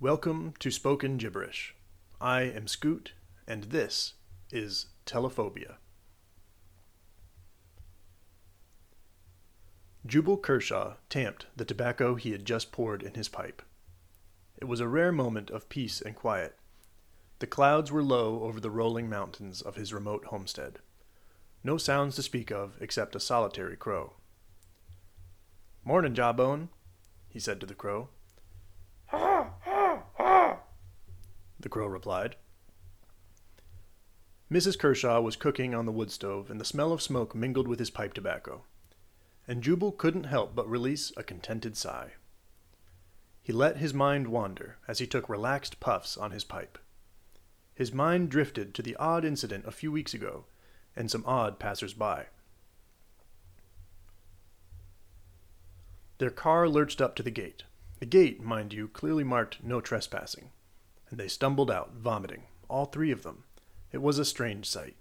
Welcome 0.00 0.54
to 0.60 0.70
Spoken 0.70 1.16
Gibberish. 1.16 1.74
I 2.20 2.42
am 2.42 2.68
Scoot, 2.68 3.14
and 3.48 3.64
this 3.64 4.12
is 4.52 4.86
Telephobia. 5.04 5.78
Jubal 10.06 10.36
Kershaw 10.36 10.94
tamped 11.08 11.46
the 11.56 11.64
tobacco 11.64 12.14
he 12.14 12.30
had 12.30 12.44
just 12.44 12.70
poured 12.70 13.02
in 13.02 13.14
his 13.14 13.28
pipe. 13.28 13.60
It 14.56 14.66
was 14.66 14.78
a 14.78 14.86
rare 14.86 15.10
moment 15.10 15.50
of 15.50 15.68
peace 15.68 16.00
and 16.00 16.14
quiet. 16.14 16.54
The 17.40 17.48
clouds 17.48 17.90
were 17.90 18.04
low 18.04 18.44
over 18.44 18.60
the 18.60 18.70
rolling 18.70 19.10
mountains 19.10 19.60
of 19.60 19.74
his 19.74 19.92
remote 19.92 20.26
homestead. 20.26 20.78
No 21.64 21.76
sounds 21.76 22.14
to 22.14 22.22
speak 22.22 22.52
of 22.52 22.76
except 22.80 23.16
a 23.16 23.20
solitary 23.20 23.76
crow. 23.76 24.12
Morning, 25.84 26.14
Jawbone, 26.14 26.68
he 27.28 27.40
said 27.40 27.58
to 27.58 27.66
the 27.66 27.74
crow. 27.74 28.10
The 31.60 31.68
crow 31.68 31.86
replied. 31.86 32.36
Mrs. 34.50 34.78
Kershaw 34.78 35.20
was 35.20 35.36
cooking 35.36 35.74
on 35.74 35.84
the 35.84 35.92
wood 35.92 36.10
stove, 36.10 36.50
and 36.50 36.58
the 36.60 36.64
smell 36.64 36.92
of 36.92 37.02
smoke 37.02 37.34
mingled 37.34 37.68
with 37.68 37.78
his 37.78 37.90
pipe 37.90 38.14
tobacco. 38.14 38.62
And 39.46 39.62
Jubal 39.62 39.92
couldn't 39.92 40.24
help 40.24 40.54
but 40.54 40.68
release 40.68 41.12
a 41.16 41.22
contented 41.22 41.76
sigh. 41.76 42.12
He 43.42 43.52
let 43.52 43.78
his 43.78 43.94
mind 43.94 44.28
wander 44.28 44.76
as 44.86 44.98
he 44.98 45.06
took 45.06 45.28
relaxed 45.28 45.80
puffs 45.80 46.16
on 46.16 46.30
his 46.30 46.44
pipe. 46.44 46.78
His 47.74 47.92
mind 47.92 48.30
drifted 48.30 48.74
to 48.74 48.82
the 48.82 48.96
odd 48.96 49.24
incident 49.24 49.64
a 49.66 49.70
few 49.70 49.92
weeks 49.92 50.12
ago 50.12 50.44
and 50.96 51.10
some 51.10 51.24
odd 51.26 51.58
passers 51.58 51.94
by. 51.94 52.26
Their 56.18 56.30
car 56.30 56.68
lurched 56.68 57.00
up 57.00 57.14
to 57.16 57.22
the 57.22 57.30
gate. 57.30 57.62
The 58.00 58.06
gate, 58.06 58.42
mind 58.42 58.72
you, 58.72 58.88
clearly 58.88 59.24
marked 59.24 59.62
no 59.62 59.80
trespassing. 59.80 60.50
And 61.10 61.18
they 61.18 61.28
stumbled 61.28 61.70
out, 61.70 61.94
vomiting, 61.94 62.44
all 62.68 62.84
three 62.84 63.10
of 63.10 63.22
them. 63.22 63.44
It 63.92 64.02
was 64.02 64.18
a 64.18 64.24
strange 64.24 64.66
sight. 64.66 64.96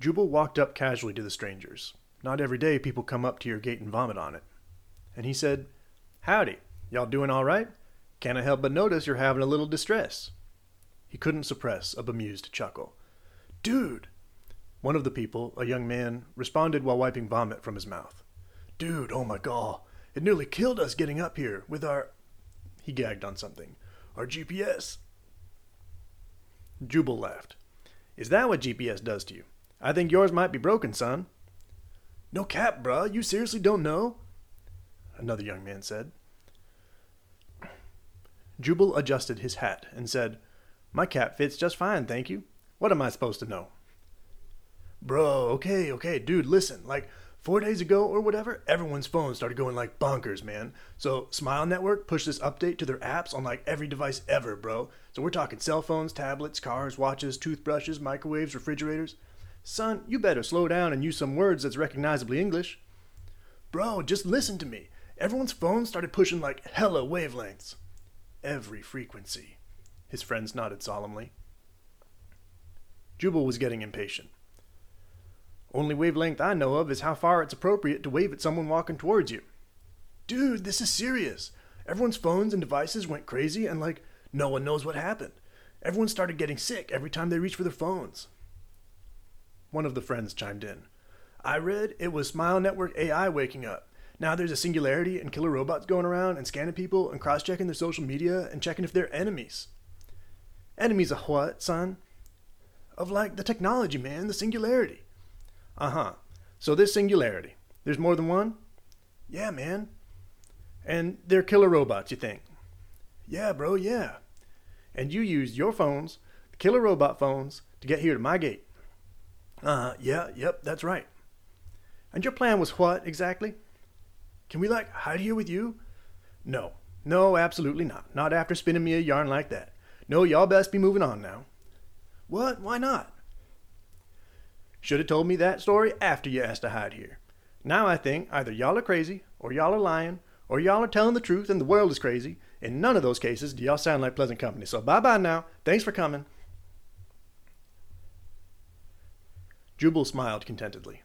Jubal 0.00 0.28
walked 0.28 0.58
up 0.58 0.74
casually 0.74 1.14
to 1.14 1.22
the 1.22 1.30
strangers. 1.30 1.94
Not 2.22 2.40
every 2.40 2.58
day 2.58 2.78
people 2.78 3.02
come 3.02 3.24
up 3.24 3.38
to 3.40 3.48
your 3.48 3.58
gate 3.58 3.80
and 3.80 3.90
vomit 3.90 4.18
on 4.18 4.34
it. 4.34 4.42
And 5.16 5.24
he 5.24 5.32
said, 5.32 5.66
Howdy, 6.22 6.56
y'all 6.90 7.06
doing 7.06 7.30
all 7.30 7.44
right? 7.44 7.68
Can't 8.20 8.38
I 8.38 8.42
help 8.42 8.62
but 8.62 8.72
notice 8.72 9.06
you're 9.06 9.16
having 9.16 9.42
a 9.42 9.46
little 9.46 9.66
distress. 9.66 10.30
He 11.06 11.18
couldn't 11.18 11.44
suppress 11.44 11.94
a 11.96 12.02
bemused 12.02 12.52
chuckle. 12.52 12.96
Dude! 13.62 14.08
One 14.80 14.96
of 14.96 15.04
the 15.04 15.10
people, 15.10 15.54
a 15.56 15.64
young 15.64 15.86
man, 15.86 16.24
responded 16.34 16.82
while 16.82 16.98
wiping 16.98 17.28
vomit 17.28 17.62
from 17.62 17.74
his 17.74 17.86
mouth. 17.86 18.22
Dude, 18.78 19.12
oh 19.12 19.24
my 19.24 19.38
god, 19.38 19.80
it 20.14 20.22
nearly 20.22 20.44
killed 20.44 20.80
us 20.80 20.94
getting 20.94 21.20
up 21.20 21.36
here 21.36 21.64
with 21.68 21.84
our. 21.84 22.10
He 22.82 22.92
gagged 22.92 23.24
on 23.24 23.36
something. 23.36 23.76
Our 24.16 24.26
GPS. 24.26 24.98
Jubal 26.86 27.18
laughed. 27.18 27.56
Is 28.16 28.28
that 28.28 28.48
what 28.48 28.60
GPS 28.60 29.02
does 29.02 29.24
to 29.24 29.34
you? 29.34 29.44
I 29.80 29.92
think 29.92 30.12
yours 30.12 30.32
might 30.32 30.52
be 30.52 30.58
broken, 30.58 30.92
son. 30.92 31.26
No 32.32 32.44
cap, 32.44 32.82
bruh. 32.82 33.12
You 33.12 33.22
seriously 33.22 33.60
don't 33.60 33.82
know? 33.82 34.16
Another 35.16 35.42
young 35.42 35.64
man 35.64 35.82
said. 35.82 36.12
Jubal 38.60 38.96
adjusted 38.96 39.40
his 39.40 39.56
hat 39.56 39.86
and 39.94 40.08
said, 40.08 40.38
My 40.92 41.06
cap 41.06 41.36
fits 41.36 41.56
just 41.56 41.76
fine, 41.76 42.06
thank 42.06 42.30
you. 42.30 42.44
What 42.78 42.92
am 42.92 43.02
I 43.02 43.08
supposed 43.10 43.40
to 43.40 43.46
know? 43.46 43.68
Bro, 45.02 45.48
okay, 45.50 45.92
okay, 45.92 46.18
dude, 46.18 46.46
listen. 46.46 46.82
Like, 46.86 47.08
four 47.44 47.60
days 47.60 47.82
ago 47.82 48.06
or 48.06 48.22
whatever, 48.22 48.62
everyone's 48.66 49.06
phones 49.06 49.36
started 49.36 49.58
going 49.58 49.76
like 49.76 49.98
bonkers, 49.98 50.42
man. 50.42 50.72
So 50.96 51.28
Smile 51.30 51.66
Network 51.66 52.08
pushed 52.08 52.24
this 52.24 52.38
update 52.38 52.78
to 52.78 52.86
their 52.86 52.98
apps 52.98 53.34
on 53.34 53.44
like 53.44 53.62
every 53.66 53.86
device 53.86 54.22
ever, 54.26 54.56
bro. 54.56 54.88
So 55.12 55.20
we're 55.20 55.28
talking 55.28 55.60
cell 55.60 55.82
phones, 55.82 56.14
tablets, 56.14 56.58
cars, 56.58 56.96
watches, 56.96 57.36
toothbrushes, 57.36 58.00
microwaves, 58.00 58.54
refrigerators. 58.54 59.16
Son, 59.62 60.02
you 60.08 60.18
better 60.18 60.42
slow 60.42 60.68
down 60.68 60.94
and 60.94 61.04
use 61.04 61.18
some 61.18 61.36
words 61.36 61.62
that's 61.62 61.76
recognizably 61.76 62.40
English. 62.40 62.80
Bro, 63.70 64.02
just 64.02 64.24
listen 64.24 64.56
to 64.58 64.66
me. 64.66 64.88
Everyone's 65.18 65.52
phones 65.52 65.90
started 65.90 66.12
pushing 66.12 66.40
like 66.40 66.66
hella 66.70 67.02
wavelengths. 67.02 67.74
Every 68.42 68.80
frequency. 68.80 69.58
His 70.08 70.22
friends 70.22 70.54
nodded 70.54 70.82
solemnly. 70.82 71.32
Jubal 73.18 73.44
was 73.44 73.58
getting 73.58 73.82
impatient. 73.82 74.30
Only 75.74 75.96
wavelength 75.96 76.40
I 76.40 76.54
know 76.54 76.74
of 76.76 76.88
is 76.88 77.00
how 77.00 77.16
far 77.16 77.42
it's 77.42 77.52
appropriate 77.52 78.04
to 78.04 78.10
wave 78.10 78.32
at 78.32 78.40
someone 78.40 78.68
walking 78.68 78.96
towards 78.96 79.32
you. 79.32 79.42
Dude, 80.28 80.62
this 80.62 80.80
is 80.80 80.88
serious. 80.88 81.50
Everyone's 81.84 82.16
phones 82.16 82.54
and 82.54 82.60
devices 82.60 83.08
went 83.08 83.26
crazy, 83.26 83.66
and 83.66 83.80
like, 83.80 84.02
no 84.32 84.48
one 84.48 84.62
knows 84.62 84.84
what 84.84 84.94
happened. 84.94 85.32
Everyone 85.82 86.08
started 86.08 86.38
getting 86.38 86.56
sick 86.56 86.90
every 86.92 87.10
time 87.10 87.28
they 87.28 87.40
reached 87.40 87.56
for 87.56 87.64
their 87.64 87.72
phones. 87.72 88.28
One 89.72 89.84
of 89.84 89.96
the 89.96 90.00
friends 90.00 90.32
chimed 90.32 90.62
in. 90.62 90.84
I 91.44 91.58
read 91.58 91.94
it 91.98 92.12
was 92.12 92.28
Smile 92.28 92.60
Network 92.60 92.96
AI 92.96 93.28
waking 93.28 93.66
up. 93.66 93.88
Now 94.20 94.36
there's 94.36 94.52
a 94.52 94.56
singularity 94.56 95.20
and 95.20 95.32
killer 95.32 95.50
robots 95.50 95.86
going 95.86 96.06
around 96.06 96.38
and 96.38 96.46
scanning 96.46 96.72
people 96.72 97.10
and 97.10 97.20
cross 97.20 97.42
checking 97.42 97.66
their 97.66 97.74
social 97.74 98.04
media 98.04 98.48
and 98.50 98.62
checking 98.62 98.84
if 98.84 98.92
they're 98.92 99.14
enemies. 99.14 99.66
Enemies 100.78 101.10
of 101.10 101.18
what, 101.28 101.62
son? 101.62 101.96
Of 102.96 103.10
like 103.10 103.34
the 103.34 103.42
technology, 103.42 103.98
man, 103.98 104.28
the 104.28 104.32
singularity. 104.32 105.03
Uh 105.76 105.90
huh. 105.90 106.12
So 106.58 106.74
this 106.74 106.94
singularity, 106.94 107.56
there's 107.84 107.98
more 107.98 108.16
than 108.16 108.28
one? 108.28 108.54
Yeah, 109.28 109.50
man. 109.50 109.88
And 110.84 111.18
they're 111.26 111.42
killer 111.42 111.68
robots, 111.68 112.10
you 112.10 112.16
think? 112.16 112.42
Yeah, 113.26 113.52
bro, 113.52 113.74
yeah. 113.74 114.16
And 114.94 115.12
you 115.12 115.22
used 115.22 115.56
your 115.56 115.72
phones, 115.72 116.18
the 116.50 116.56
killer 116.56 116.80
robot 116.80 117.18
phones, 117.18 117.62
to 117.80 117.88
get 117.88 118.00
here 118.00 118.14
to 118.14 118.20
my 118.20 118.38
gate. 118.38 118.66
Uh, 119.62 119.94
yeah, 119.98 120.28
yep, 120.36 120.62
that's 120.62 120.84
right. 120.84 121.06
And 122.12 122.24
your 122.24 122.32
plan 122.32 122.60
was 122.60 122.78
what 122.78 123.06
exactly? 123.06 123.54
Can 124.48 124.60
we 124.60 124.68
like 124.68 124.90
hide 124.90 125.20
here 125.20 125.34
with 125.34 125.48
you? 125.48 125.76
No, 126.44 126.72
no, 127.04 127.36
absolutely 127.36 127.84
not. 127.84 128.14
Not 128.14 128.32
after 128.32 128.54
spinning 128.54 128.84
me 128.84 128.94
a 128.94 129.00
yarn 129.00 129.26
like 129.26 129.48
that. 129.48 129.72
No, 130.06 130.22
y'all 130.22 130.46
best 130.46 130.70
be 130.70 130.78
moving 130.78 131.02
on 131.02 131.22
now. 131.22 131.46
What? 132.28 132.60
Why 132.60 132.78
not? 132.78 133.13
Should 134.84 135.00
have 135.00 135.06
told 135.06 135.26
me 135.26 135.36
that 135.36 135.62
story 135.62 135.94
after 135.98 136.28
you 136.28 136.42
asked 136.42 136.60
to 136.60 136.68
hide 136.68 136.92
here. 136.92 137.18
Now 137.64 137.86
I 137.86 137.96
think 137.96 138.28
either 138.30 138.52
y'all 138.52 138.76
are 138.76 138.82
crazy, 138.82 139.24
or 139.38 139.50
y'all 139.50 139.72
are 139.72 139.78
lying, 139.78 140.18
or 140.46 140.60
y'all 140.60 140.84
are 140.84 140.86
telling 140.86 141.14
the 141.14 141.20
truth 141.20 141.48
and 141.48 141.58
the 141.58 141.64
world 141.64 141.90
is 141.90 141.98
crazy. 141.98 142.36
In 142.60 142.82
none 142.82 142.94
of 142.94 143.02
those 143.02 143.18
cases 143.18 143.54
do 143.54 143.64
y'all 143.64 143.78
sound 143.78 144.02
like 144.02 144.14
pleasant 144.14 144.38
company. 144.38 144.66
So 144.66 144.82
bye 144.82 145.00
bye 145.00 145.16
now. 145.16 145.46
Thanks 145.64 145.82
for 145.82 145.90
coming. 145.90 146.26
Jubal 149.78 150.04
smiled 150.04 150.44
contentedly. 150.44 151.00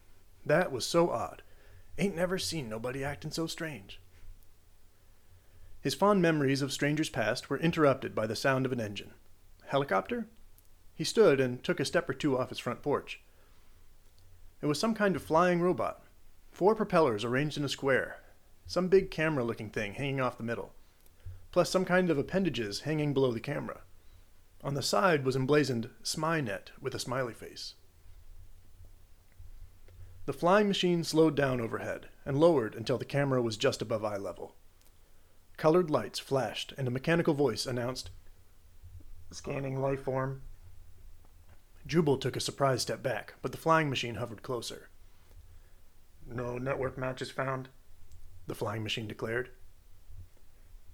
That 0.45 0.73
was 0.73 0.85
so 0.85 1.09
odd. 1.09 1.41
Ain't 1.97 2.17
never 2.17 2.37
seen 2.37 2.67
nobody 2.67 3.01
acting 3.01 3.31
so 3.31 3.47
strange. 3.47 4.01
His 5.79 5.95
fond 5.95 6.21
memories 6.21 6.61
of 6.61 6.73
strangers 6.73 7.07
past 7.07 7.49
were 7.49 7.57
interrupted 7.57 8.13
by 8.13 8.27
the 8.27 8.35
sound 8.35 8.65
of 8.65 8.73
an 8.73 8.81
engine. 8.81 9.13
Helicopter? 9.67 10.27
He 10.93 11.05
stood 11.05 11.39
and 11.39 11.63
took 11.63 11.79
a 11.79 11.85
step 11.85 12.09
or 12.09 12.13
two 12.13 12.37
off 12.37 12.49
his 12.49 12.59
front 12.59 12.81
porch. 12.81 13.21
It 14.61 14.65
was 14.65 14.79
some 14.79 14.93
kind 14.93 15.15
of 15.15 15.23
flying 15.23 15.61
robot. 15.61 16.03
Four 16.51 16.75
propellers 16.75 17.23
arranged 17.23 17.57
in 17.57 17.63
a 17.63 17.69
square, 17.69 18.17
some 18.67 18.87
big 18.87 19.09
camera 19.09 19.43
looking 19.43 19.69
thing 19.69 19.93
hanging 19.93 20.19
off 20.19 20.37
the 20.37 20.43
middle, 20.43 20.73
plus 21.51 21.69
some 21.69 21.85
kind 21.85 22.09
of 22.09 22.17
appendages 22.17 22.81
hanging 22.81 23.13
below 23.13 23.31
the 23.31 23.39
camera. 23.39 23.81
On 24.63 24.73
the 24.73 24.81
side 24.81 25.23
was 25.23 25.35
emblazoned 25.35 25.89
SmyNet 26.03 26.71
with 26.81 26.93
a 26.93 26.99
smiley 26.99 27.33
face. 27.33 27.75
The 30.25 30.33
flying 30.33 30.67
machine 30.67 31.03
slowed 31.03 31.35
down 31.35 31.61
overhead 31.61 32.09
and 32.25 32.39
lowered 32.39 32.75
until 32.75 32.97
the 32.97 33.05
camera 33.05 33.41
was 33.41 33.57
just 33.57 33.81
above 33.81 34.03
eye 34.03 34.17
level. 34.17 34.55
Colored 35.57 35.89
lights 35.89 36.19
flashed, 36.19 36.73
and 36.77 36.87
a 36.87 36.91
mechanical 36.91 37.33
voice 37.33 37.65
announced, 37.65 38.11
Scanning 39.31 39.81
life 39.81 40.03
form. 40.03 40.41
Jubal 41.89 42.19
took 42.19 42.35
a 42.35 42.39
surprised 42.39 42.83
step 42.83 43.01
back, 43.01 43.33
but 43.41 43.51
the 43.51 43.57
flying 43.57 43.89
machine 43.89 44.15
hovered 44.15 44.43
closer. 44.43 44.89
No 46.23 46.59
network 46.59 46.99
matches 46.99 47.31
found, 47.31 47.67
the 48.45 48.53
flying 48.53 48.83
machine 48.83 49.07
declared. 49.07 49.49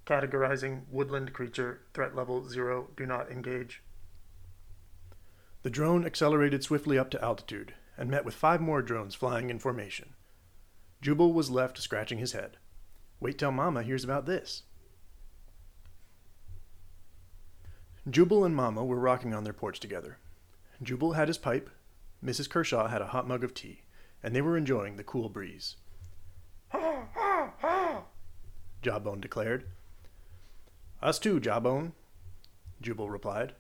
Categorizing 0.06 0.84
woodland 0.90 1.34
creature, 1.34 1.82
threat 1.94 2.16
level 2.16 2.48
zero, 2.48 2.92
do 2.96 3.06
not 3.06 3.30
engage. 3.30 3.84
The 5.64 5.70
drone 5.70 6.06
accelerated 6.06 6.64
swiftly 6.64 6.98
up 6.98 7.10
to 7.12 7.22
altitude 7.22 7.74
and 7.98 8.10
met 8.10 8.24
with 8.24 8.34
five 8.34 8.62
more 8.62 8.82
drones 8.82 9.16
flying 9.16 9.50
in 9.50 9.60
formation. 9.60 10.14
Jubal 11.02 11.34
was 11.34 11.52
left 11.52 11.78
scratching 11.78 12.20
his 12.20 12.32
head. 12.32 12.56
Wait 13.20 13.38
till 13.38 13.52
Mama 13.52 13.84
hears 13.84 14.06
about 14.06 14.28
this. 14.28 14.64
Jubal 18.10 18.46
and 18.46 18.56
Mama 18.56 18.86
were 18.86 18.96
rocking 18.98 19.34
on 19.34 19.44
their 19.44 19.52
porch 19.52 19.82
together. 19.82 20.20
Jubal 20.82 21.14
had 21.14 21.28
his 21.28 21.38
pipe, 21.38 21.70
Mrs. 22.24 22.50
Kershaw 22.50 22.88
had 22.88 23.02
a 23.02 23.08
hot 23.08 23.28
mug 23.28 23.44
of 23.44 23.54
tea, 23.54 23.82
and 24.24 24.36
they 24.36 24.42
were 24.42 24.58
enjoying 24.58 24.96
the 24.96 25.04
cool 25.04 25.30
breeze. 25.30 25.76
ha, 26.70 27.08
ha, 27.14 27.54
ha. 27.60 28.04
Jawbone 28.82 29.22
declared. 29.22 29.66
Us 31.02 31.20
too, 31.20 31.40
Jawbone, 31.40 31.94
Jubal 32.82 33.10
replied. 33.10 33.54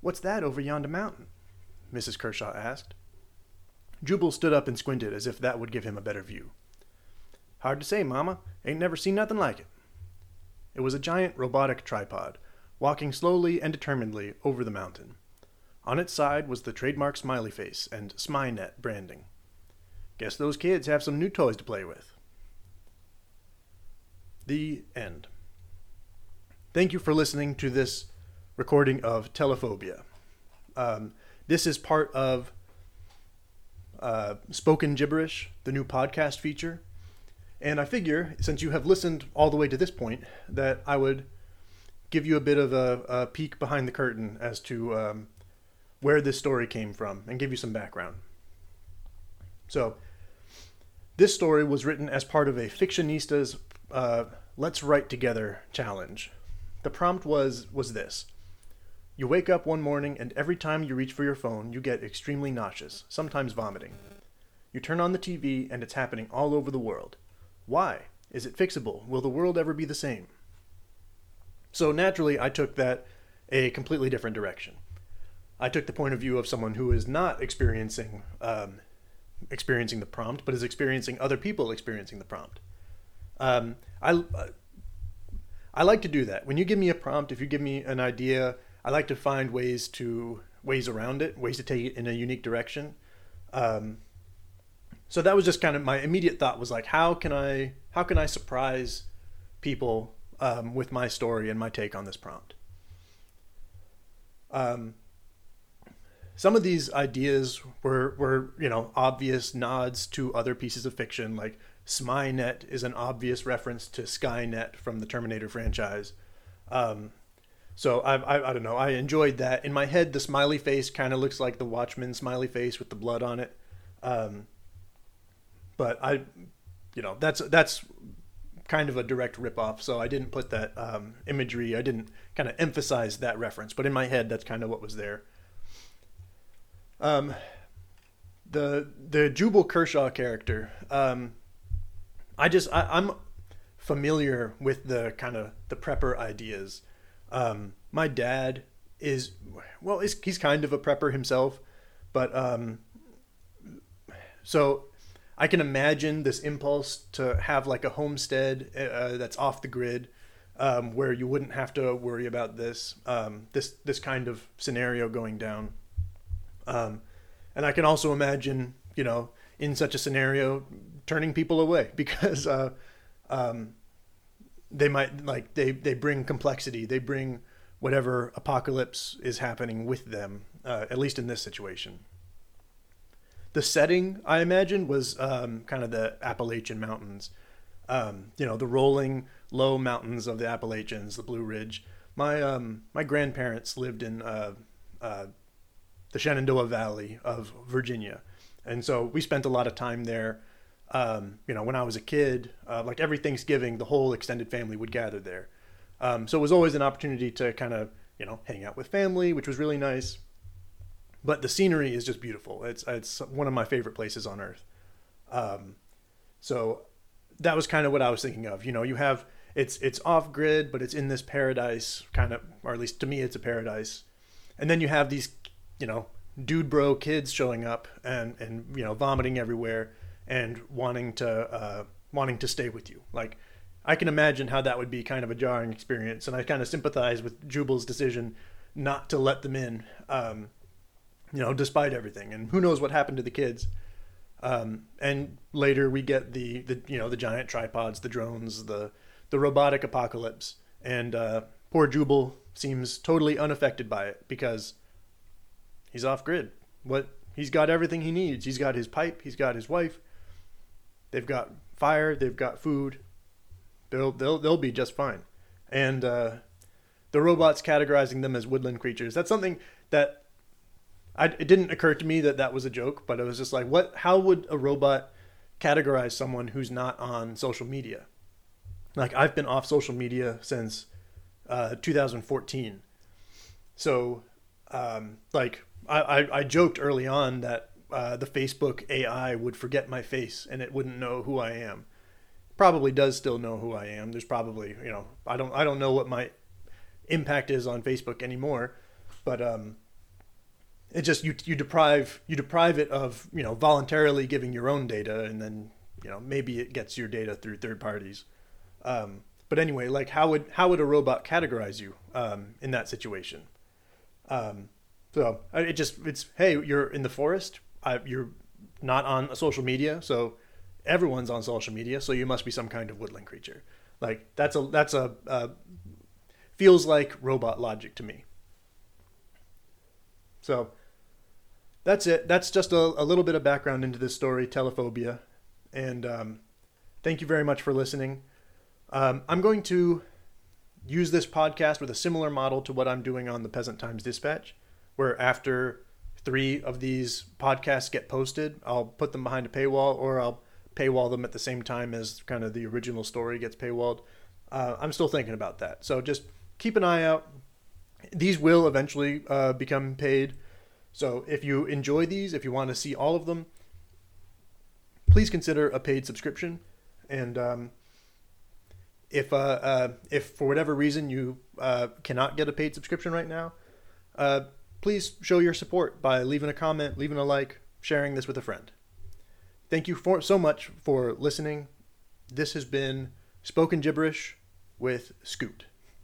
What's 0.00 0.20
that 0.20 0.44
over 0.44 0.60
yonder 0.60 0.88
mountain? 0.88 1.26
Mrs. 1.92 2.18
Kershaw 2.18 2.52
asked. 2.54 2.94
Jubal 4.04 4.30
stood 4.30 4.52
up 4.52 4.68
and 4.68 4.78
squinted 4.78 5.12
as 5.12 5.26
if 5.26 5.38
that 5.38 5.58
would 5.58 5.72
give 5.72 5.84
him 5.84 5.98
a 5.98 6.02
better 6.02 6.22
view. 6.22 6.50
Hard 7.60 7.80
to 7.80 7.86
say, 7.86 8.04
Mama. 8.04 8.38
Ain't 8.64 8.78
never 8.78 8.96
seen 8.96 9.14
nothing 9.14 9.38
like 9.38 9.60
it. 9.60 9.66
It 10.74 10.82
was 10.82 10.94
a 10.94 11.00
giant 11.00 11.36
robotic 11.36 11.84
tripod, 11.84 12.38
walking 12.78 13.12
slowly 13.12 13.60
and 13.60 13.72
determinedly 13.72 14.34
over 14.44 14.62
the 14.62 14.70
mountain. 14.70 15.16
On 15.88 15.98
its 15.98 16.12
side 16.12 16.48
was 16.48 16.62
the 16.62 16.72
trademark 16.74 17.16
smiley 17.16 17.50
face 17.50 17.88
and 17.90 18.14
SmyNet 18.14 18.72
branding. 18.78 19.24
Guess 20.18 20.36
those 20.36 20.58
kids 20.58 20.86
have 20.86 21.02
some 21.02 21.18
new 21.18 21.30
toys 21.30 21.56
to 21.56 21.64
play 21.64 21.82
with. 21.82 22.12
The 24.46 24.82
end. 24.94 25.28
Thank 26.74 26.92
you 26.92 26.98
for 26.98 27.14
listening 27.14 27.54
to 27.54 27.70
this 27.70 28.04
recording 28.58 29.02
of 29.02 29.32
Telephobia. 29.32 30.02
Um, 30.76 31.14
this 31.46 31.66
is 31.66 31.78
part 31.78 32.12
of 32.12 32.52
uh, 33.98 34.34
Spoken 34.50 34.94
Gibberish, 34.94 35.50
the 35.64 35.72
new 35.72 35.84
podcast 35.84 36.38
feature. 36.38 36.82
And 37.62 37.80
I 37.80 37.86
figure, 37.86 38.36
since 38.42 38.60
you 38.60 38.72
have 38.72 38.84
listened 38.84 39.24
all 39.32 39.48
the 39.48 39.56
way 39.56 39.68
to 39.68 39.76
this 39.78 39.90
point, 39.90 40.22
that 40.50 40.82
I 40.86 40.98
would 40.98 41.24
give 42.10 42.26
you 42.26 42.36
a 42.36 42.40
bit 42.40 42.58
of 42.58 42.74
a, 42.74 43.00
a 43.08 43.26
peek 43.26 43.58
behind 43.58 43.88
the 43.88 43.92
curtain 43.92 44.36
as 44.38 44.60
to 44.60 44.94
um, 44.94 45.28
where 46.00 46.20
this 46.20 46.38
story 46.38 46.66
came 46.66 46.92
from 46.92 47.24
and 47.26 47.38
give 47.38 47.50
you 47.50 47.56
some 47.56 47.72
background. 47.72 48.16
So, 49.66 49.96
this 51.16 51.34
story 51.34 51.64
was 51.64 51.84
written 51.84 52.08
as 52.08 52.24
part 52.24 52.48
of 52.48 52.56
a 52.56 52.68
Fictionista's 52.68 53.56
uh, 53.90 54.24
Let's 54.56 54.82
Write 54.82 55.08
Together 55.08 55.60
challenge. 55.72 56.30
The 56.82 56.90
prompt 56.90 57.24
was 57.24 57.66
was 57.72 57.92
this. 57.92 58.26
You 59.16 59.26
wake 59.26 59.50
up 59.50 59.66
one 59.66 59.82
morning 59.82 60.16
and 60.20 60.32
every 60.36 60.54
time 60.54 60.84
you 60.84 60.94
reach 60.94 61.12
for 61.12 61.24
your 61.24 61.34
phone, 61.34 61.72
you 61.72 61.80
get 61.80 62.04
extremely 62.04 62.52
nauseous, 62.52 63.02
sometimes 63.08 63.52
vomiting. 63.52 63.94
You 64.72 64.78
turn 64.78 65.00
on 65.00 65.10
the 65.10 65.18
TV 65.18 65.68
and 65.72 65.82
it's 65.82 65.94
happening 65.94 66.28
all 66.30 66.54
over 66.54 66.70
the 66.70 66.78
world. 66.78 67.16
Why? 67.66 68.02
Is 68.30 68.46
it 68.46 68.56
fixable? 68.56 69.06
Will 69.08 69.20
the 69.20 69.28
world 69.28 69.58
ever 69.58 69.74
be 69.74 69.84
the 69.84 69.94
same? 69.94 70.28
So 71.72 71.90
naturally, 71.90 72.38
I 72.38 72.48
took 72.48 72.76
that 72.76 73.06
a 73.50 73.70
completely 73.70 74.08
different 74.08 74.34
direction. 74.34 74.76
I 75.60 75.68
took 75.68 75.86
the 75.86 75.92
point 75.92 76.14
of 76.14 76.20
view 76.20 76.38
of 76.38 76.46
someone 76.46 76.74
who 76.74 76.92
is 76.92 77.08
not 77.08 77.42
experiencing 77.42 78.22
um, 78.40 78.80
experiencing 79.50 80.00
the 80.00 80.06
prompt, 80.06 80.44
but 80.44 80.54
is 80.54 80.62
experiencing 80.62 81.20
other 81.20 81.36
people 81.36 81.70
experiencing 81.70 82.18
the 82.18 82.24
prompt. 82.24 82.60
Um, 83.38 83.76
I 84.02 84.22
I 85.74 85.82
like 85.82 86.02
to 86.02 86.08
do 86.08 86.24
that. 86.24 86.46
When 86.46 86.56
you 86.56 86.64
give 86.64 86.78
me 86.78 86.88
a 86.88 86.94
prompt, 86.94 87.32
if 87.32 87.40
you 87.40 87.46
give 87.46 87.60
me 87.60 87.82
an 87.82 88.00
idea, 88.00 88.56
I 88.84 88.90
like 88.90 89.08
to 89.08 89.16
find 89.16 89.50
ways 89.50 89.88
to 89.88 90.40
ways 90.62 90.88
around 90.88 91.22
it, 91.22 91.38
ways 91.38 91.56
to 91.56 91.62
take 91.62 91.86
it 91.86 91.96
in 91.96 92.06
a 92.06 92.12
unique 92.12 92.42
direction. 92.42 92.94
Um, 93.52 93.98
so 95.08 95.22
that 95.22 95.34
was 95.34 95.44
just 95.44 95.60
kind 95.60 95.76
of 95.76 95.82
my 95.82 96.00
immediate 96.00 96.38
thought 96.38 96.58
was 96.58 96.70
like, 96.70 96.86
how 96.86 97.14
can 97.14 97.32
I 97.32 97.72
how 97.90 98.02
can 98.02 98.18
I 98.18 98.26
surprise 98.26 99.04
people 99.60 100.14
um, 100.40 100.74
with 100.74 100.92
my 100.92 101.08
story 101.08 101.50
and 101.50 101.58
my 101.58 101.70
take 101.70 101.94
on 101.94 102.04
this 102.04 102.16
prompt? 102.16 102.54
Um, 104.50 104.94
some 106.38 106.54
of 106.54 106.62
these 106.62 106.88
ideas 106.92 107.60
were 107.82 108.14
were 108.16 108.50
you 108.60 108.68
know 108.68 108.92
obvious 108.94 109.56
nods 109.56 110.06
to 110.06 110.32
other 110.34 110.54
pieces 110.54 110.86
of 110.86 110.94
fiction, 110.94 111.34
like 111.34 111.58
SmyNet 111.84 112.66
is 112.68 112.84
an 112.84 112.94
obvious 112.94 113.44
reference 113.44 113.88
to 113.88 114.02
Skynet 114.02 114.76
from 114.76 115.00
the 115.00 115.06
Terminator 115.06 115.48
franchise. 115.48 116.12
Um, 116.70 117.10
so 117.74 118.00
I, 118.02 118.16
I, 118.18 118.50
I 118.50 118.52
don't 118.52 118.62
know. 118.62 118.76
I 118.76 118.90
enjoyed 118.90 119.38
that. 119.38 119.64
In 119.64 119.72
my 119.72 119.86
head, 119.86 120.12
the 120.12 120.20
smiley 120.20 120.58
face 120.58 120.90
kind 120.90 121.12
of 121.12 121.18
looks 121.18 121.40
like 121.40 121.58
the 121.58 121.64
Watchmen 121.64 122.14
smiley 122.14 122.46
face 122.46 122.78
with 122.78 122.90
the 122.90 122.96
blood 122.96 123.24
on 123.24 123.40
it. 123.40 123.56
Um, 124.04 124.46
but 125.76 125.98
I, 126.00 126.20
you 126.94 127.02
know, 127.02 127.16
that's 127.18 127.40
that's 127.40 127.84
kind 128.68 128.88
of 128.88 128.96
a 128.96 129.02
direct 129.02 129.42
ripoff. 129.42 129.82
So 129.82 129.98
I 129.98 130.06
didn't 130.06 130.30
put 130.30 130.50
that 130.50 130.72
um, 130.76 131.14
imagery. 131.26 131.74
I 131.74 131.82
didn't 131.82 132.10
kind 132.36 132.48
of 132.48 132.54
emphasize 132.60 133.16
that 133.16 133.36
reference. 133.40 133.72
But 133.72 133.86
in 133.86 133.92
my 133.92 134.06
head, 134.06 134.28
that's 134.28 134.44
kind 134.44 134.62
of 134.62 134.70
what 134.70 134.80
was 134.80 134.94
there. 134.94 135.24
Um, 137.00 137.34
the 138.50 138.88
the 139.10 139.30
Jubal 139.30 139.64
Kershaw 139.64 140.10
character. 140.10 140.72
Um, 140.90 141.34
I 142.36 142.48
just 142.48 142.68
I, 142.72 142.88
I'm 142.90 143.12
familiar 143.76 144.54
with 144.60 144.84
the 144.84 145.14
kind 145.16 145.36
of 145.36 145.52
the 145.68 145.76
prepper 145.76 146.16
ideas. 146.16 146.82
Um, 147.30 147.74
my 147.92 148.08
dad 148.08 148.64
is 149.00 149.32
well, 149.80 150.00
he's, 150.00 150.20
he's 150.22 150.38
kind 150.38 150.64
of 150.64 150.72
a 150.72 150.78
prepper 150.78 151.12
himself, 151.12 151.60
but 152.12 152.34
um, 152.34 152.80
so 154.42 154.86
I 155.36 155.46
can 155.46 155.60
imagine 155.60 156.22
this 156.24 156.40
impulse 156.40 157.04
to 157.12 157.40
have 157.40 157.66
like 157.66 157.84
a 157.84 157.90
homestead 157.90 158.70
uh, 158.76 159.16
that's 159.16 159.36
off 159.38 159.62
the 159.62 159.68
grid, 159.68 160.08
um, 160.56 160.94
where 160.94 161.12
you 161.12 161.28
wouldn't 161.28 161.52
have 161.52 161.72
to 161.74 161.94
worry 161.94 162.26
about 162.26 162.56
this 162.56 162.96
um, 163.06 163.46
this 163.52 163.74
this 163.84 164.00
kind 164.00 164.26
of 164.26 164.48
scenario 164.56 165.08
going 165.08 165.38
down. 165.38 165.74
Um, 166.68 167.02
and 167.56 167.66
I 167.66 167.72
can 167.72 167.84
also 167.84 168.12
imagine, 168.12 168.74
you 168.94 169.04
know, 169.04 169.30
in 169.58 169.74
such 169.74 169.94
a 169.94 169.98
scenario, 169.98 170.64
turning 171.06 171.32
people 171.32 171.60
away 171.60 171.90
because 171.96 172.46
uh, 172.46 172.70
um, 173.30 173.74
they 174.70 174.88
might 174.88 175.24
like 175.24 175.54
they 175.54 175.72
they 175.72 175.94
bring 175.94 176.24
complexity, 176.24 176.84
they 176.84 176.98
bring 176.98 177.40
whatever 177.80 178.32
apocalypse 178.34 179.16
is 179.22 179.38
happening 179.38 179.86
with 179.86 180.04
them. 180.06 180.42
Uh, 180.64 180.84
at 180.90 180.98
least 180.98 181.18
in 181.18 181.28
this 181.28 181.40
situation 181.40 182.00
the 183.52 183.62
setting 183.62 184.20
I 184.24 184.40
imagine 184.40 184.86
was 184.86 185.18
um, 185.18 185.62
kind 185.66 185.82
of 185.82 185.90
the 185.90 186.16
Appalachian 186.22 186.78
Mountains. 186.78 187.30
Um, 187.88 188.32
you 188.36 188.44
know, 188.44 188.56
the 188.56 188.66
rolling 188.66 189.26
low 189.50 189.78
mountains 189.78 190.26
of 190.26 190.38
the 190.38 190.46
Appalachians, 190.46 191.16
the 191.16 191.22
Blue 191.22 191.42
Ridge. 191.42 191.84
My 192.14 192.42
um, 192.42 192.82
my 192.92 193.02
grandparents 193.02 193.76
lived 193.76 194.02
in 194.02 194.20
uh, 194.22 194.54
uh, 195.00 195.26
the 196.12 196.18
Shenandoah 196.18 196.66
Valley 196.66 197.18
of 197.24 197.52
Virginia, 197.66 198.22
and 198.64 198.84
so 198.84 199.04
we 199.04 199.20
spent 199.20 199.44
a 199.44 199.48
lot 199.48 199.66
of 199.66 199.74
time 199.74 200.04
there. 200.04 200.40
Um, 200.90 201.38
you 201.46 201.52
know, 201.52 201.62
when 201.62 201.76
I 201.76 201.82
was 201.82 201.96
a 201.96 202.00
kid, 202.00 202.50
uh, 202.66 202.82
like 202.84 202.98
every 202.98 203.18
Thanksgiving, 203.18 203.76
the 203.76 203.84
whole 203.84 204.14
extended 204.14 204.50
family 204.50 204.76
would 204.76 204.90
gather 204.90 205.20
there. 205.20 205.48
Um, 206.00 206.26
so 206.26 206.38
it 206.38 206.40
was 206.40 206.52
always 206.52 206.74
an 206.74 206.82
opportunity 206.82 207.30
to 207.32 207.52
kind 207.52 207.74
of 207.74 207.90
you 208.18 208.26
know 208.26 208.40
hang 208.44 208.64
out 208.64 208.76
with 208.76 208.88
family, 208.88 209.32
which 209.32 209.46
was 209.46 209.58
really 209.58 209.78
nice 209.78 210.18
but 211.24 211.42
the 211.42 211.48
scenery 211.48 211.94
is 211.94 212.04
just 212.04 212.20
beautiful. 212.20 212.64
It's 212.64 212.84
it's 212.86 213.20
one 213.20 213.46
of 213.46 213.52
my 213.52 213.64
favorite 213.64 213.94
places 213.94 214.26
on 214.26 214.40
earth. 214.40 214.64
Um, 215.30 215.76
so 216.40 216.82
that 217.40 217.56
was 217.56 217.66
kind 217.66 217.86
of 217.86 217.92
what 217.92 218.02
I 218.02 218.10
was 218.10 218.22
thinking 218.22 218.46
of. 218.46 218.64
You 218.64 218.72
know, 218.72 218.82
you 218.82 218.94
have 218.94 219.26
it's 219.54 219.76
it's 219.78 220.00
off 220.04 220.32
grid, 220.32 220.70
but 220.70 220.82
it's 220.82 220.94
in 220.94 221.08
this 221.08 221.22
paradise 221.22 222.02
kind 222.12 222.32
of, 222.32 222.40
or 222.62 222.72
at 222.72 222.78
least 222.78 223.00
to 223.00 223.06
me, 223.06 223.20
it's 223.20 223.36
a 223.36 223.40
paradise. 223.40 224.04
And 224.58 224.68
then 224.68 224.80
you 224.80 224.88
have 224.88 225.08
these, 225.08 225.28
you 225.78 225.86
know, 225.86 226.06
dude 226.42 226.70
bro 226.70 226.94
kids 226.94 227.32
showing 227.32 227.64
up 227.64 227.88
and 228.04 228.34
and 228.38 228.76
you 228.76 228.84
know 228.84 228.94
vomiting 228.94 229.38
everywhere 229.38 229.92
and 230.26 230.60
wanting 230.70 231.12
to 231.14 231.28
uh, 231.28 231.84
wanting 232.12 232.38
to 232.38 232.48
stay 232.48 232.68
with 232.68 232.90
you. 232.90 233.02
Like 233.12 233.36
I 233.84 233.96
can 233.96 234.08
imagine 234.08 234.48
how 234.48 234.60
that 234.62 234.78
would 234.78 234.90
be 234.90 235.02
kind 235.02 235.24
of 235.24 235.30
a 235.30 235.34
jarring 235.34 235.72
experience, 235.72 236.26
and 236.26 236.36
I 236.36 236.42
kind 236.42 236.62
of 236.62 236.68
sympathize 236.68 237.22
with 237.22 237.48
Jubal's 237.48 237.84
decision 237.84 238.36
not 238.74 239.08
to 239.10 239.18
let 239.18 239.42
them 239.42 239.56
in. 239.56 239.84
Um, 240.08 240.48
you 241.32 241.40
know, 241.40 241.54
despite 241.54 241.92
everything. 241.92 242.32
And 242.32 242.50
who 242.50 242.60
knows 242.60 242.80
what 242.80 242.90
happened 242.90 243.16
to 243.18 243.22
the 243.22 243.30
kids. 243.30 243.68
Um, 244.42 244.84
and 245.00 245.38
later 245.52 245.90
we 245.90 246.02
get 246.02 246.32
the, 246.32 246.62
the 246.62 246.80
you 246.86 246.98
know 246.98 247.08
the 247.08 247.16
giant 247.16 247.48
tripods, 247.48 248.00
the 248.00 248.08
drones, 248.08 248.64
the 248.64 248.92
the 249.30 249.38
robotic 249.38 249.82
apocalypse, 249.82 250.56
and 250.80 251.14
uh, 251.14 251.42
poor 251.70 251.86
Jubal 251.86 252.36
seems 252.54 252.98
totally 252.98 253.38
unaffected 253.38 253.88
by 253.90 254.06
it 254.06 254.24
because 254.28 254.74
he's 255.90 256.04
off 256.04 256.24
grid. 256.24 256.50
What 256.82 257.08
he's 257.34 257.50
got 257.50 257.70
everything 257.70 258.02
he 258.02 258.10
needs. 258.10 258.44
He's 258.44 258.58
got 258.58 258.74
his 258.74 258.88
pipe. 258.88 259.22
He's 259.22 259.36
got 259.36 259.54
his 259.54 259.68
wife. 259.68 259.98
They've 261.10 261.26
got 261.26 261.50
fire. 261.76 262.14
They've 262.14 262.36
got 262.36 262.58
food. 262.58 263.00
They'll 263.90 264.12
they'll 264.12 264.38
they'll 264.38 264.56
be 264.56 264.72
just 264.72 264.94
fine. 264.94 265.22
And 265.70 266.04
uh, 266.04 266.30
the 267.12 267.22
robots 267.22 267.62
categorizing 267.62 268.22
them 268.22 268.36
as 268.36 268.46
woodland 268.46 268.80
creatures. 268.80 269.14
That's 269.14 269.28
something 269.28 269.58
that 269.90 270.24
I, 271.16 271.26
it 271.26 271.48
didn't 271.48 271.70
occur 271.70 271.94
to 271.94 272.06
me 272.06 272.20
that 272.20 272.36
that 272.36 272.52
was 272.52 272.64
a 272.64 272.70
joke, 272.70 273.06
but 273.06 273.18
it 273.18 273.24
was 273.24 273.38
just 273.38 273.52
like, 273.52 273.66
what? 273.66 273.92
How 273.96 274.18
would 274.18 274.46
a 274.50 274.58
robot 274.58 275.10
categorize 275.60 276.12
someone 276.12 276.48
who's 276.48 276.70
not 276.70 276.98
on 277.00 277.36
social 277.36 277.66
media? 277.66 278.06
Like 278.94 279.14
I've 279.14 279.34
been 279.34 279.46
off 279.46 279.66
social 279.66 279.94
media 279.94 280.38
since 280.42 280.86
uh, 281.48 281.76
2014, 281.80 282.82
so 283.76 284.22
um, 284.70 285.18
like 285.32 285.64
I, 285.88 286.38
I, 286.38 286.44
joked 286.44 286.78
early 286.80 287.06
on 287.06 287.40
that 287.40 287.70
uh, 287.90 288.16
the 288.16 288.26
Facebook 288.26 288.88
AI 288.90 289.34
would 289.34 289.56
forget 289.56 289.88
my 289.88 290.02
face 290.02 290.46
and 290.50 290.60
it 290.60 290.72
wouldn't 290.72 290.98
know 290.98 291.22
who 291.22 291.38
I 291.38 291.52
am. 291.52 291.86
probably 292.56 292.92
does 292.92 293.16
still 293.16 293.38
know 293.38 293.56
who 293.56 293.72
I 293.72 293.86
am. 293.86 294.12
There's 294.12 294.24
probably 294.24 294.76
you 294.84 294.90
know 294.90 295.06
I 295.26 295.36
don't 295.36 295.52
I 295.54 295.64
don't 295.64 295.78
know 295.78 295.92
what 295.92 296.08
my 296.08 296.30
impact 297.08 297.50
is 297.50 297.66
on 297.66 297.82
Facebook 297.82 298.22
anymore, 298.22 298.74
but 299.24 299.40
um, 299.40 299.76
it 300.92 301.02
just 301.02 301.24
you 301.24 301.34
you 301.44 301.54
deprive 301.54 302.20
you 302.26 302.36
deprive 302.36 302.78
it 302.78 302.90
of 302.90 303.28
you 303.32 303.42
know 303.42 303.54
voluntarily 303.54 304.26
giving 304.26 304.52
your 304.52 304.68
own 304.68 304.86
data, 304.86 305.24
and 305.24 305.40
then 305.40 305.70
you 306.04 306.10
know 306.10 306.20
maybe 306.20 306.60
it 306.60 306.72
gets 306.72 306.96
your 306.96 307.08
data 307.08 307.34
through 307.34 307.58
third 307.58 307.80
parties. 307.80 308.24
Um, 308.84 309.22
but 309.48 309.58
anyway, 309.58 309.88
like 309.88 310.10
how 310.10 310.28
would 310.28 310.46
how 310.52 310.68
would 310.68 310.80
a 310.80 310.84
robot 310.84 311.24
categorize 311.24 311.80
you 311.80 311.94
um, 312.14 312.54
in 312.60 312.70
that 312.72 312.88
situation? 312.88 313.42
Um, 314.28 314.68
so 315.18 315.40
it 315.52 315.72
just 315.72 315.98
it's 316.06 316.26
hey 316.36 316.52
you're 316.52 316.86
in 316.86 317.02
the 317.02 317.08
forest, 317.08 317.58
I, 317.82 317.98
you're 318.06 318.30
not 318.80 319.04
on 319.04 319.34
social 319.34 319.64
media, 319.64 320.00
so 320.00 320.34
everyone's 320.86 321.28
on 321.28 321.42
social 321.42 321.74
media, 321.74 322.00
so 322.00 322.12
you 322.12 322.24
must 322.24 322.44
be 322.44 322.52
some 322.52 322.68
kind 322.68 322.88
of 322.88 323.00
woodland 323.00 323.26
creature. 323.26 323.64
Like 324.00 324.30
that's 324.36 324.54
a 324.54 324.62
that's 324.62 324.94
a, 324.94 325.16
a 325.26 325.50
feels 326.54 326.86
like 326.86 327.16
robot 327.20 327.60
logic 327.60 327.96
to 327.96 328.04
me. 328.04 328.26
So 330.40 330.70
that's 331.82 332.06
it. 332.06 332.28
That's 332.28 332.52
just 332.52 332.72
a, 332.72 332.76
a 332.76 333.02
little 333.02 333.24
bit 333.24 333.34
of 333.34 333.42
background 333.42 333.82
into 333.82 333.98
this 333.98 334.14
story, 334.14 334.46
telephobia, 334.46 335.18
and 335.72 336.06
um, 336.06 336.40
thank 337.02 337.20
you 337.20 337.26
very 337.26 337.42
much 337.42 337.60
for 337.60 337.72
listening. 337.72 338.22
Um, 338.90 339.22
I'm 339.28 339.40
going 339.40 339.64
to 339.64 340.02
use 340.86 341.10
this 341.10 341.26
podcast 341.26 341.80
with 341.80 341.90
a 341.90 341.94
similar 341.94 342.30
model 342.30 342.62
to 342.62 342.72
what 342.72 342.86
I'm 342.86 343.02
doing 343.02 343.28
on 343.28 343.42
the 343.42 343.48
Peasant 343.48 343.80
Times 343.80 344.04
Dispatch, 344.04 344.54
where 344.98 345.20
after 345.22 345.84
three 346.24 346.60
of 346.60 346.80
these 346.80 347.24
podcasts 347.38 347.88
get 347.88 348.08
posted, 348.08 348.60
I'll 348.66 348.84
put 348.84 349.12
them 349.12 349.22
behind 349.22 349.46
a 349.46 349.48
paywall 349.48 349.96
or 349.96 350.20
I'll 350.20 350.42
paywall 350.74 351.08
them 351.08 351.24
at 351.24 351.30
the 351.30 351.38
same 351.38 351.62
time 351.62 351.94
as 351.94 352.20
kind 352.26 352.42
of 352.42 352.52
the 352.52 352.66
original 352.66 353.04
story 353.04 353.38
gets 353.38 353.54
paywalled. 353.54 354.00
Uh, 354.50 354.74
I'm 354.80 354.92
still 354.92 355.06
thinking 355.06 355.34
about 355.34 355.58
that. 355.58 355.84
So 355.84 356.00
just 356.00 356.22
keep 356.58 356.76
an 356.76 356.82
eye 356.82 357.04
out. 357.04 357.28
These 358.10 358.40
will 358.40 358.66
eventually 358.66 359.22
uh, 359.28 359.52
become 359.52 359.94
paid. 359.94 360.34
So 360.92 361.24
if 361.28 361.44
you 361.44 361.66
enjoy 361.66 362.06
these, 362.06 362.34
if 362.34 362.44
you 362.44 362.50
want 362.50 362.70
to 362.70 362.74
see 362.74 362.96
all 362.96 363.14
of 363.14 363.24
them, 363.24 363.46
please 365.08 365.30
consider 365.30 365.68
a 365.68 365.78
paid 365.78 366.06
subscription. 366.06 366.58
And 367.08 367.38
um, 367.38 367.70
if 369.10 369.32
uh, 369.32 369.36
uh, 369.62 369.88
if 370.10 370.30
for 370.30 370.48
whatever 370.48 370.74
reason 370.74 371.08
you 371.08 371.38
uh, 371.56 371.86
cannot 372.02 372.36
get 372.36 372.48
a 372.48 372.52
paid 372.52 372.74
subscription 372.74 373.12
right 373.12 373.28
now, 373.28 373.52
uh, 374.16 374.40
please 374.80 375.12
show 375.20 375.38
your 375.38 375.54
support 375.54 376.00
by 376.02 376.22
leaving 376.22 376.48
a 376.48 376.54
comment, 376.54 376.98
leaving 376.98 377.18
a 377.18 377.24
like, 377.24 377.60
sharing 377.80 378.14
this 378.14 378.26
with 378.26 378.36
a 378.36 378.42
friend. 378.42 378.70
Thank 379.70 379.88
you 379.88 379.94
for 379.94 380.20
so 380.20 380.38
much 380.38 380.70
for 380.82 381.12
listening. 381.12 381.68
This 382.32 382.54
has 382.54 382.64
been 382.64 383.12
Spoken 383.42 383.80
Gibberish 383.80 384.36
with 384.78 385.12
Scoot. 385.22 385.66